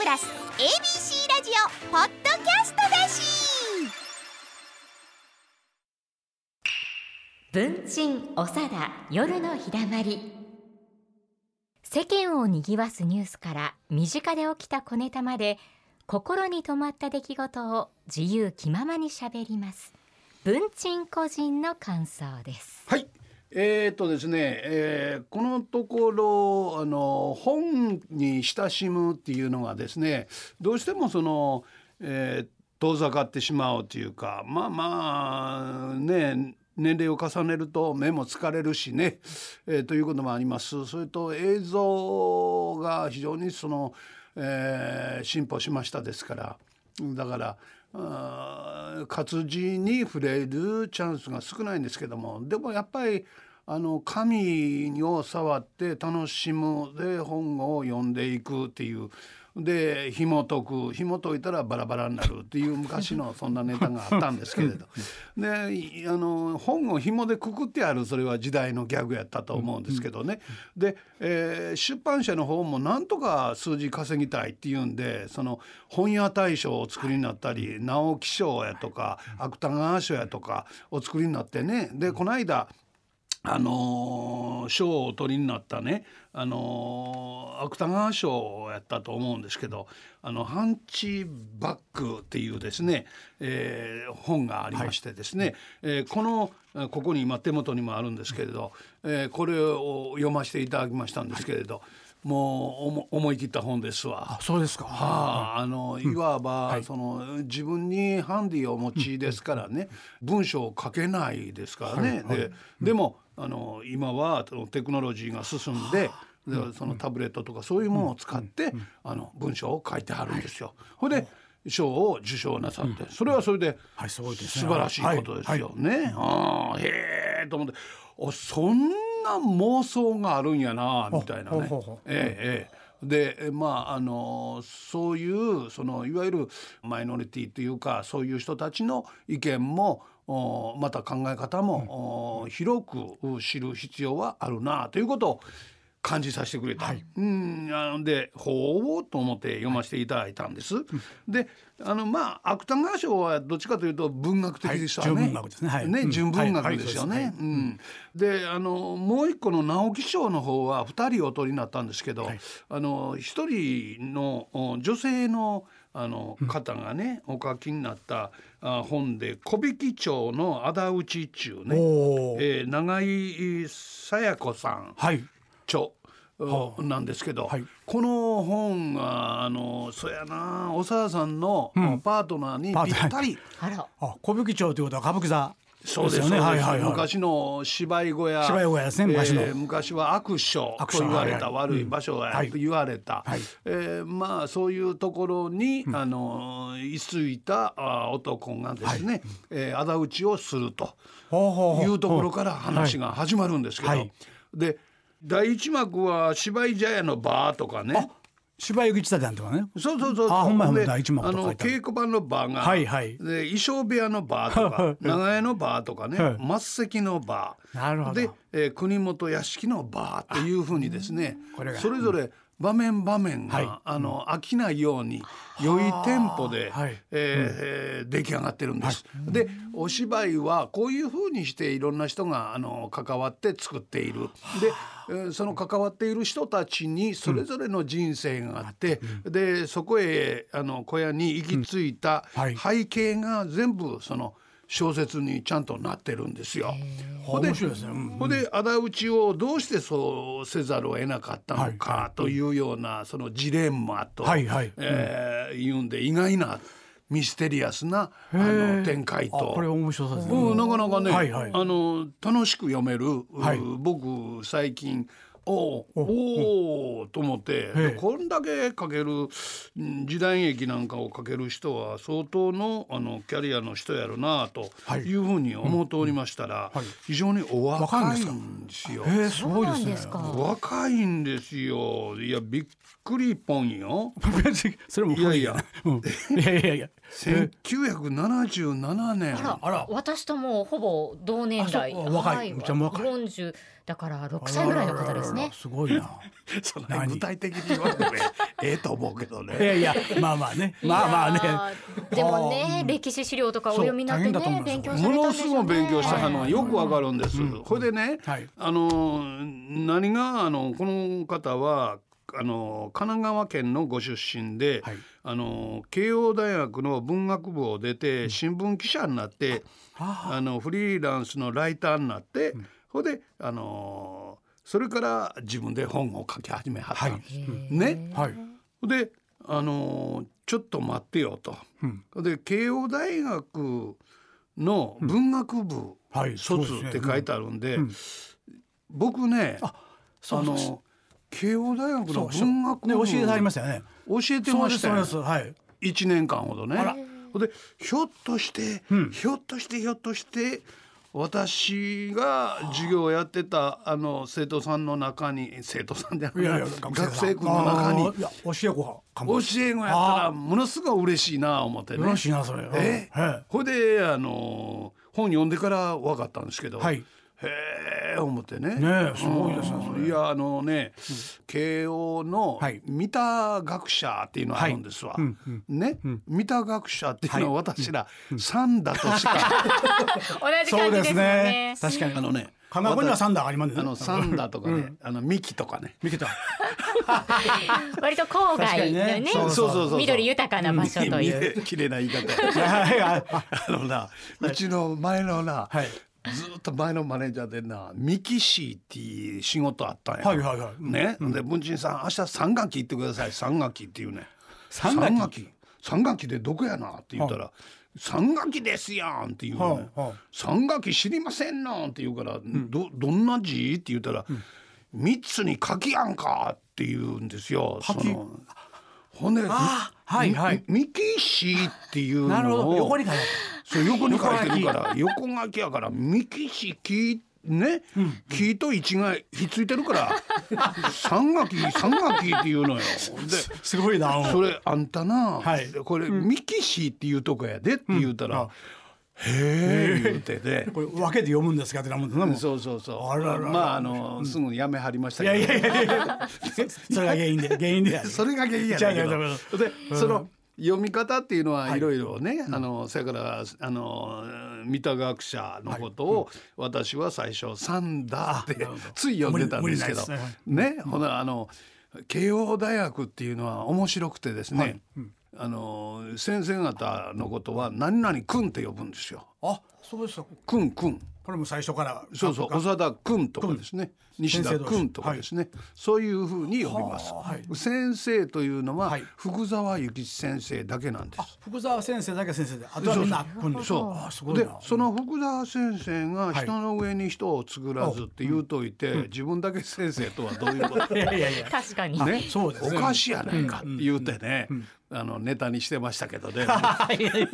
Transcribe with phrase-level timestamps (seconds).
[0.00, 3.20] プラス ABC ラジオポッドキャストだし。
[7.52, 10.32] 文鎮おさだ夜のひだまり。
[11.82, 15.58] 世間をにぎわすニュースから身近で起きた小ネタまで
[16.06, 19.92] 心に留まった出来事を自由気ままにしゃべります。
[20.44, 22.84] 文鎮個人の感想です。
[22.86, 23.09] はい。
[23.52, 30.28] えー、っとですね、えーこのところあの本に親しむっていうのがですね
[30.60, 31.64] どうしてもその、
[32.00, 32.46] えー
[32.80, 39.18] 遠ざかってしまうというかまあまあね年齢を重ねると目も疲れるしね、
[39.66, 40.86] えーということもあります。
[40.86, 43.92] それと映像が非常にその、
[44.36, 46.56] えー進歩しましたですから
[47.14, 53.24] だから活字に触れるチャンスが少ないんですけどもでもやっぱり
[53.66, 59.10] あの紙を触って楽しむで本を読んでいくっていう
[59.56, 64.86] で紐解く紐解いたらバラバラになるっていう昔のそんなネタがあったんですけれど。
[65.36, 70.40] でいあの本を紐でくくってあるそれは時代のギャグやったと思うんですけどね。
[70.76, 81.90] で、えー出版社の方もなんとか数字稼ぎたいっていうんでその本屋大賞をお作りになったり直木賞やとか芥川賞やとかお作りになってね。
[81.92, 82.68] でこの間
[83.42, 89.86] あのー賞をお取りになったね、あのー芥川賞やったと思うんですけど
[90.22, 91.26] 「あのハンチ
[91.58, 93.06] バック」っていうですね、
[93.40, 98.72] えー本がありましてですね、えーこのえーここに今手元にもあるんですけれど、
[99.04, 101.80] えーこれを読ませていただきましたんですけれど、
[102.22, 104.38] もう思思い切った本ですわ。
[104.42, 104.84] そうですか。
[104.84, 109.88] はあ、あのいわば、その自分にハンディをお持ちですからね、
[110.22, 116.10] 文章を書けないですからね、ででもあの今はテクノロジーが進んで。
[116.46, 118.72] でそのタブレットとかそういうものを使って、
[119.04, 120.74] あの文章を書いてはるんですよ。
[120.96, 121.26] ほいで
[121.68, 124.32] 賞を受賞なさって、それはそれで素
[124.66, 126.12] 晴らしいことですよね。
[126.16, 127.74] ああへえと思って。
[128.16, 128.94] おそんな
[129.36, 131.68] 妄想があるんやなみたいなね。
[132.06, 132.80] ええええ。
[133.02, 136.48] でえまああのそういうそのいわゆる
[136.82, 140.19] マイノリティというかそういう人たちの意見もお
[140.78, 145.40] また考え方も、お広く知る必要はあるなということを
[146.02, 146.94] 感じさせてくれた。
[147.16, 147.68] うん。
[147.68, 150.74] なのでほうと思って読ませていただいたんです。
[151.28, 151.46] で
[151.82, 155.14] あのまあ芥川賞はどっちかというと文学的でしたね。
[155.14, 155.68] はい純文学ですね。
[155.68, 155.84] はい。
[155.84, 156.10] うん。
[156.10, 157.16] 純文学ですよね。
[157.16, 157.24] はい。
[157.24, 157.34] はい。
[157.38, 157.80] うん、
[158.14, 162.30] であのもう一個の直木賞の方は2人お取りになったんですけど、
[162.68, 168.30] あの一人のお女性のあの方がね、お書きになった
[168.60, 175.24] あ本で「小引町の仇討ち」っちゅうね、えー長井さや子さんはい。
[175.66, 175.90] 著
[176.78, 177.64] なんですけど、はい。
[177.84, 183.36] この本があのそやな長田さんのパートナーにぴったり。
[183.60, 183.86] あら。
[184.00, 185.54] あ、小吹町ということは歌舞伎座。
[185.84, 186.38] そうですよね。
[186.38, 186.90] はいはいはい。
[186.90, 188.44] 昔の芝居小屋。
[188.44, 189.54] 芝居小屋ですね昔の。
[189.54, 193.40] 昔は悪所と言われた悪い場所と言われた、はい。
[193.64, 200.96] えーまあそういうところに、あの居ついたあ男がですね、えー仇討ちをすると
[201.82, 204.12] いうところから話が始まるんですけど、はい。
[204.54, 204.78] で
[205.24, 208.10] 第一幕は芝居茶屋のバーとかね
[208.60, 209.64] 芝居口立てなんとかね。
[209.78, 213.16] そうそうそうあほんまやほんまで第一幕あの稽古場のバーが、はいはい。
[213.16, 216.60] で衣装部屋のバーとか 長屋のバーとかね、はい。
[216.60, 217.76] 末席のバー。
[217.76, 218.20] なるほど。
[218.20, 221.78] で、えー国本屋敷のバーっていうふうにですねこれが。
[221.78, 223.80] それぞれ場面場面が、はい。
[223.84, 225.22] あの飽きないように
[225.60, 227.02] 良いテンポで、はい。
[227.10, 229.04] えーえー出来上がってるんです。
[229.26, 234.28] でお芝居はこういうふうにしていろんな人があの関わって作っている。
[234.60, 234.72] で、
[235.08, 242.56] えーその関わっている人たちにそれぞれの人生があって、でそこへあの小屋に行き着いたはい。
[242.56, 244.34] 背景が全部その
[244.72, 246.72] 小説にちゃんとなってるんですよ。
[247.24, 247.58] ほんでね。
[248.20, 254.72] うんで仇討ちをどうしてそうせざるを得なかったのかというようなそのジレンマと、はいはい。
[254.76, 256.60] えーいうんで意外な
[257.10, 260.34] ミステリアスなあの展開あ、とこれ面白そうですね。
[260.34, 261.50] うん、なかなかね、はいはい。
[261.52, 263.58] あの楽しく読める、はい。
[263.58, 265.08] う僕最近
[265.50, 266.02] おお
[267.00, 269.28] おーと思ってこんだけ書ける
[269.76, 275.00] うん時代劇なんかを書ける人は相当のあのキャリアの人やろなとはい。
[275.02, 276.84] いうふうに思っておりましたら、はい。
[277.06, 279.02] 非常にお若い若いんですよ。
[279.06, 279.78] えー、すごいですね。
[279.78, 280.18] そうなんですか？
[280.18, 282.16] 若いんですよ。
[282.20, 282.66] いやびっ
[283.02, 284.12] くりぽんよ。
[284.88, 285.64] それも古いやな。
[285.84, 286.02] うん。
[286.40, 286.88] いやいやいや。
[287.12, 289.36] 1977年。
[289.38, 289.86] あらあら。
[289.90, 291.92] 私ともうほぼ同年代。
[291.92, 292.14] あそう。
[292.14, 292.52] 若い。
[292.54, 293.06] めっちゃ若い。
[293.06, 293.54] 40
[293.90, 295.50] だから6歳ぐらいの方ですね。
[295.52, 296.08] すごいな。
[296.62, 297.08] その何？
[297.14, 298.10] 具体的に言われてね
[298.62, 299.56] ええと思うけどいね。
[299.58, 300.76] やいやまあまあね。
[300.80, 301.40] まあまあね。
[302.14, 305.64] でもね歴史資料とかお読みになってね勉強されたんものごいですしょう。
[305.64, 307.38] ね勉強したのはよくわかるんです。
[307.64, 308.48] これでね、はい。
[308.56, 309.24] あの
[309.70, 311.98] 何があのこの方は
[312.32, 314.96] あの神奈川県のご出身で、はい。
[315.22, 319.64] あの慶応大学の文学部を出て新聞記者になって、
[319.98, 322.54] ああのフリーランスのライターになって、
[322.90, 327.34] ほ、いであのそれから自分で本を書き始めはったんです。
[327.70, 328.12] ね。
[328.14, 328.34] はい。
[328.86, 329.10] で
[329.44, 331.56] あのちょっと待ってよと。
[331.82, 332.22] うん。
[332.22, 333.96] で慶応大学
[334.56, 337.90] の文学部はい卒って書いてあるんで、ん。
[338.90, 339.72] 僕ねあ
[340.30, 340.82] の
[341.30, 343.82] 慶応大学の文学部ね教えてありましたよね。
[344.08, 345.54] 教えてましたよはい。
[345.80, 346.76] 1年間ほどね。
[347.34, 349.10] でひょっとして、うん。
[349.10, 350.62] ひょっとしてひょっとして
[351.12, 359.02] 私が授業をやってたあの生徒さんの中に生徒さんじゃないいやいや学生君の中に教え子。
[359.16, 362.00] 教え子やったらものすごい嬉しいな思ってね。
[362.00, 362.68] よろしいなそれ。
[362.74, 363.08] え？
[363.10, 367.04] はほいであの本読んでから分かったんですけど、はい
[367.42, 368.76] へえ思ってね。
[368.76, 370.92] ねえすごいですねいやあのね、
[371.46, 372.82] 慶応のはい。
[372.86, 375.22] 三田学者っていうのがあるんですわ、はい。
[375.22, 375.38] うん
[375.68, 375.78] うん。
[375.78, 377.64] ね、三田学者っていうのははい。
[377.76, 378.06] 私ら
[378.36, 379.34] 三だとしか、
[380.40, 381.22] 同じそうです感じですね。
[381.44, 381.74] ね。
[381.80, 383.80] 確かにあのね神奈川にはサンダーがありますね。
[383.80, 385.96] あの三だとかね、あの三木とかね。
[386.02, 386.28] 見てた。
[388.00, 389.30] 割と郊外のねね。
[389.32, 391.62] そうそうそう緑豊かな場所という。
[391.62, 392.28] 綺麗な言い方。
[393.68, 394.08] あのな、
[394.40, 395.88] うちの前のな、はい
[396.34, 400.82] ずっと前のマネージャーでなミキシーっていう仕事あったんや、はいはいはい。
[400.82, 403.32] ね、で文鎮さん明日三学期行ってください。
[403.32, 404.26] 三学期っていうね。
[404.68, 405.42] 三学期？
[405.42, 405.48] 期。
[405.82, 407.50] 三学期でどこやなって言ったら、
[407.98, 413.72] 三学期ですやんって言うのね、はあはあ三学期知りませんのって言うから、どどんな字？
[413.74, 414.26] って言ったら、
[414.92, 417.80] 三つに書きやんかって言うんですよ。
[417.82, 418.30] その
[419.14, 420.64] ほんで、あはいはい。
[420.66, 422.62] ミキシーっていうなるほど。
[422.64, 423.20] のを横に書いて
[423.70, 427.82] そう横に書いてるから横書きやからミキシキね、
[428.28, 430.10] 木と一がひっついてるから
[430.92, 432.80] 三書き三書きっていうのよ。
[432.80, 432.82] で
[433.62, 434.30] すごいな。
[434.30, 438.50] それあんたな、はいこれ、ミキシーっていうとこやでって言うたら、
[439.22, 440.66] へえ言うてね。
[440.72, 443.08] これ分けて読むんですかってなもんねそうそうそう。
[443.08, 445.36] あらららまああの、すぐやめはりましたけど。
[445.36, 446.28] いやいやいや
[446.90, 448.78] それが原因で原因で それが原因や。
[448.78, 448.86] で、
[449.94, 450.28] その
[450.60, 454.24] 読み方っていうのはいろいろね、あのそれからあの
[454.66, 460.02] 三田学者のことを私は最初サンダーってつい読んでたんですけど
[460.46, 461.48] ね、ほなあの
[462.08, 464.80] 慶応大学っていうのは面白くてですね。
[465.36, 469.26] あの先生方のことは何々君って呼ぶんですよ。
[469.42, 470.20] あそうです。
[470.20, 471.00] か君君。
[471.22, 472.04] これも最初から。
[472.14, 472.48] そうそう。
[472.50, 473.92] 長田君とかですね。
[474.20, 477.14] 西田先生同士君とかですね、そういうふうに呼びます、
[477.54, 479.04] 先生というのははい。
[479.16, 482.66] 福沢諭吉先生だけなんです、福沢先生だけ先生で。
[482.70, 482.96] あとは
[484.12, 484.58] そうでな。
[484.60, 486.34] その福沢先生がはい。
[486.34, 491.50] 人の上に人を作らずって言うといて、自分だけ先生とはどういうこと いやいやいや。
[491.50, 491.98] 確かに。
[492.04, 492.24] ね。
[492.28, 492.78] そうですね。
[492.78, 494.48] おかしいやないかって言うてね、
[494.90, 496.44] あのネタにしてましたけどね。
[496.98, 497.28] いやいや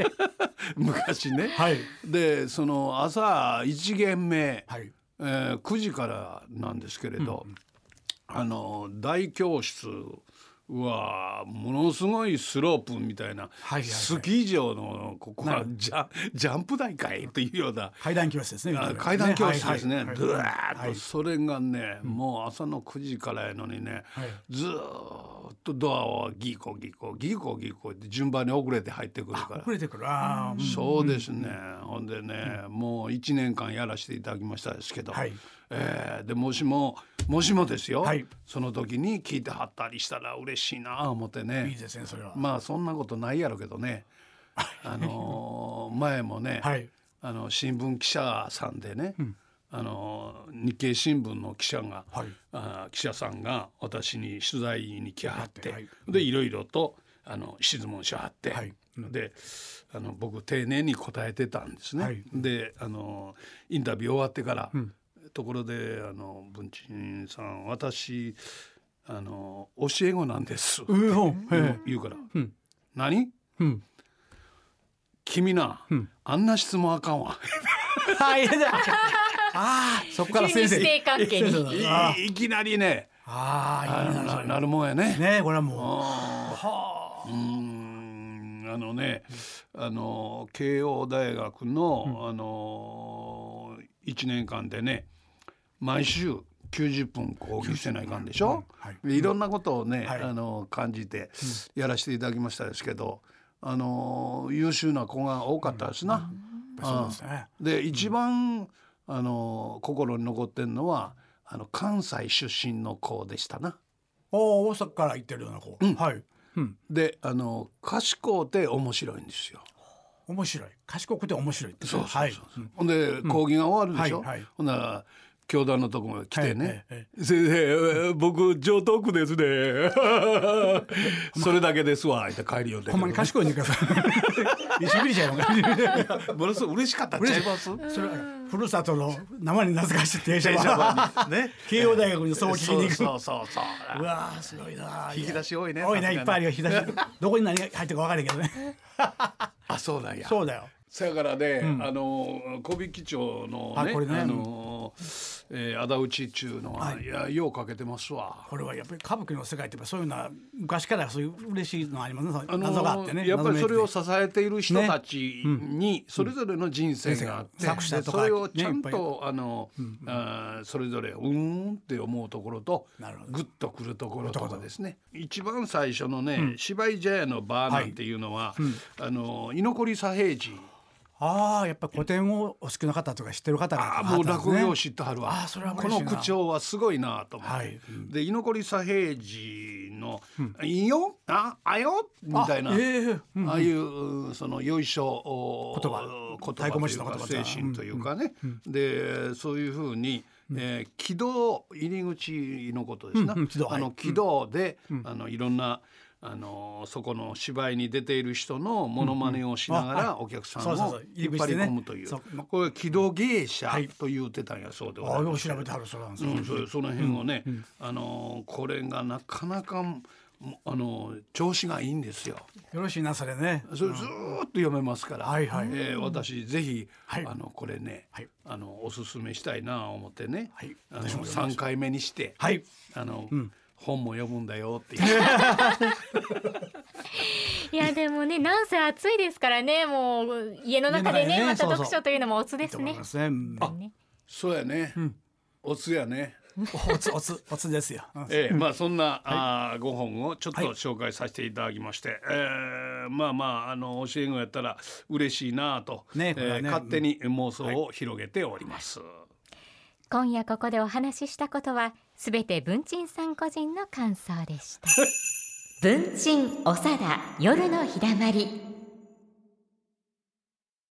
[0.76, 1.78] 昔ね、はい。
[2.04, 4.92] でその朝一限目、はい。
[5.18, 7.46] えー9時からなんですけれど、
[8.26, 9.86] あの大教室
[10.68, 13.48] はものすごいスロープみたいな、
[13.82, 17.92] スキー場のここはジャジャンプ台かいというような。
[18.02, 19.96] 階段教室ですねあ階段教室ですね。
[19.96, 29.70] はいはいドワはいーッとそれがね、もう朝の9時からやのにね、はいずーっとドアをギコギコギコギコって順番に遅れて入ってくるから遅。
[29.70, 30.06] れてくる
[30.74, 31.48] そうですね、
[31.82, 35.32] ほんでね、もう1年間やらせていただきましたですけど、はい
[35.70, 36.96] えーでもしも
[37.26, 38.24] もしもですよ、はい。
[38.46, 41.68] その時に聞いてはったりしたら嬉しいな思ってね。
[41.68, 42.32] いいですねそれは。
[42.36, 44.04] まあそんなことないやろけどね。
[44.84, 46.88] あのー前もね、はい。
[47.22, 49.14] あの新聞記者さんでね、
[49.70, 52.26] あの日経新聞の記者が、はい。
[52.52, 55.88] あ記者さんが私に取材に来はって、はい。
[56.08, 58.72] でいろいろとあの質問しはって、はい。
[58.96, 59.32] で
[59.92, 62.04] あの僕丁寧に答えてたんですね。
[62.04, 62.24] はい。
[62.32, 63.34] であの
[63.68, 64.70] インタビュー終わってから、
[65.36, 68.34] ところであの文鎮さん私
[69.04, 70.82] あの教え子なんです。
[70.88, 72.52] うんうんえ言うから、ん。
[72.94, 73.28] 何？
[73.60, 73.82] うん。
[75.26, 75.84] 君な、
[76.24, 77.38] あんな質問あかんわ。
[78.08, 78.72] えはいいや
[79.52, 81.00] あーそこから先生。
[81.00, 81.50] 関係に。
[81.50, 83.10] 先生だあいいきなりね。
[83.26, 85.18] あーいいなるもんやね。
[85.18, 86.02] ねこれはも
[87.26, 87.28] う。
[87.28, 89.22] うーんあのね、
[89.74, 93.76] あの慶応大学の、あの
[94.06, 95.04] 1年間でね
[95.80, 96.36] 毎週
[96.70, 101.30] 90分講義してないかんでしょ、はいでいろんなことをね、はいあの感じて
[101.74, 103.20] やらせていただきましたですけど、
[103.60, 106.30] あの優秀な子が多かったですな。
[107.60, 108.68] で一番
[109.06, 111.14] あの心に残ってんのは
[111.44, 113.76] あの関西出身の子でしたな。
[114.32, 115.78] おお大阪から行ってるような子。
[116.02, 116.22] はい。
[116.56, 116.76] うん。
[116.90, 119.60] であの賢うて面白いんですよ。
[120.26, 120.68] 面白い。
[120.86, 121.86] 賢くて面白いって。
[121.86, 122.32] そうそうそうはい。
[122.74, 124.20] ほんで講義が終わるでしょ？
[124.20, 125.04] はいはいほんなら
[125.48, 129.90] 教団のとこが来てねはいはい「先生僕上等句ですね
[131.42, 133.68] それだけですわ」って帰りよほんまに賢いねんから。
[134.80, 135.32] 一緒にちゃ。
[136.34, 137.64] ものすごい嬉しかったんちゃいます？
[137.64, 138.14] それは
[138.50, 141.28] ふるさとの生に懐かしい停車場。
[141.28, 142.94] ね 慶応大学にそう聞きに行く。
[142.94, 145.12] そうそうそうそううわーすごいな。
[145.16, 146.76] 引き出し多いね多いいっぱいあるよ引き出し。
[147.20, 148.76] どこに何が入ってるか分からんけどね。
[149.68, 150.68] あそうなんやそうだよ。
[150.88, 154.94] そやからね、あの小引町のねあこれねあの、
[155.50, 157.04] えー、仇討ちっちゅうのは、はい。
[157.04, 158.46] い、やようかけてますわ。
[158.48, 162.44] これはやっぱり歌舞伎の世界ってそういうのは昔からそういう嬉しいのありますね。
[162.48, 163.26] あの謎があってね。
[163.26, 169.70] やっぱりそれを謎支えている人たちにそれぞれの人生があって、人生が作詞だとかでそれをちゃんと、あの、
[170.06, 172.86] あーそれぞれうーんって思うところと
[173.30, 174.98] グッとくるところとかですね。
[175.12, 178.54] 一番最初のね、芝居茶屋のバーなんていうのは、
[179.00, 180.56] あの居残り左平次
[181.18, 185.22] ああやっぱ古典をお好きな方とか知ってる方があーもう落語を知ってはる。
[185.22, 185.30] わ。
[185.30, 187.54] あーそれはこの口調はすごいなと思って。
[187.56, 187.80] はい。
[188.10, 190.20] で居残り左平次の
[190.62, 191.16] 「いいよ？
[191.26, 192.72] ああよ」みたいな。
[192.72, 196.02] あ,、あええうんあいうそのよいしょお言葉
[196.38, 197.26] 言太鼓持ちのというか。
[197.26, 198.34] 精神というかね、
[198.66, 200.22] でそういうふうに、
[200.54, 203.76] えー軌道入り口のことですな、うんうん軌道はい。
[203.76, 205.80] あの軌道で、あのいろんな
[206.28, 212.10] あのそこの芝居に出ている人のモノマネをしながらお客さんを引っ張り込むという。
[212.48, 213.88] これ軌道芸者はい。
[213.88, 215.48] と言うてたんやそうでございます。
[215.48, 217.44] 調べてはるそれなんですようん、その辺をね、
[217.78, 220.00] あのこれがなかなかも
[220.64, 222.36] あの調子がいいんですよ。
[222.72, 223.64] よろしいなそれね。
[223.74, 225.68] それずーっと読めますから、はいはい。
[225.72, 227.26] えー私ぜひ、はい。
[227.26, 228.28] あのこれね、はい。
[228.44, 230.76] あのおすすめしたいな思ってね、はい。
[230.90, 232.64] あの私も読みま3回目にして、はい。
[232.94, 233.28] あの、
[233.76, 235.02] 本も読むんだよっていう。
[237.72, 243.04] いやでもねなんせ暑いですからねもう家の中でねねまたそうそう読書というのもおつですねと思いま。
[243.04, 243.26] すね。
[243.26, 243.92] うんね
[244.28, 244.92] そうやね、
[245.62, 246.34] おつやね。
[246.88, 248.04] おつおつおつですよ。
[248.14, 254.76] うんええまあそんな、あー5本をちょっと紹介させていただきまして、えーまあまああの教え子やったら
[255.08, 259.00] 嬉しいなと、ねねえー勝手に妄想を広げております。
[260.08, 264.88] 今夜ここでお話ししたことはすべて文鎮さん個人の感想でした。
[265.82, 268.75] 文鎮おさだ夜のひだまり。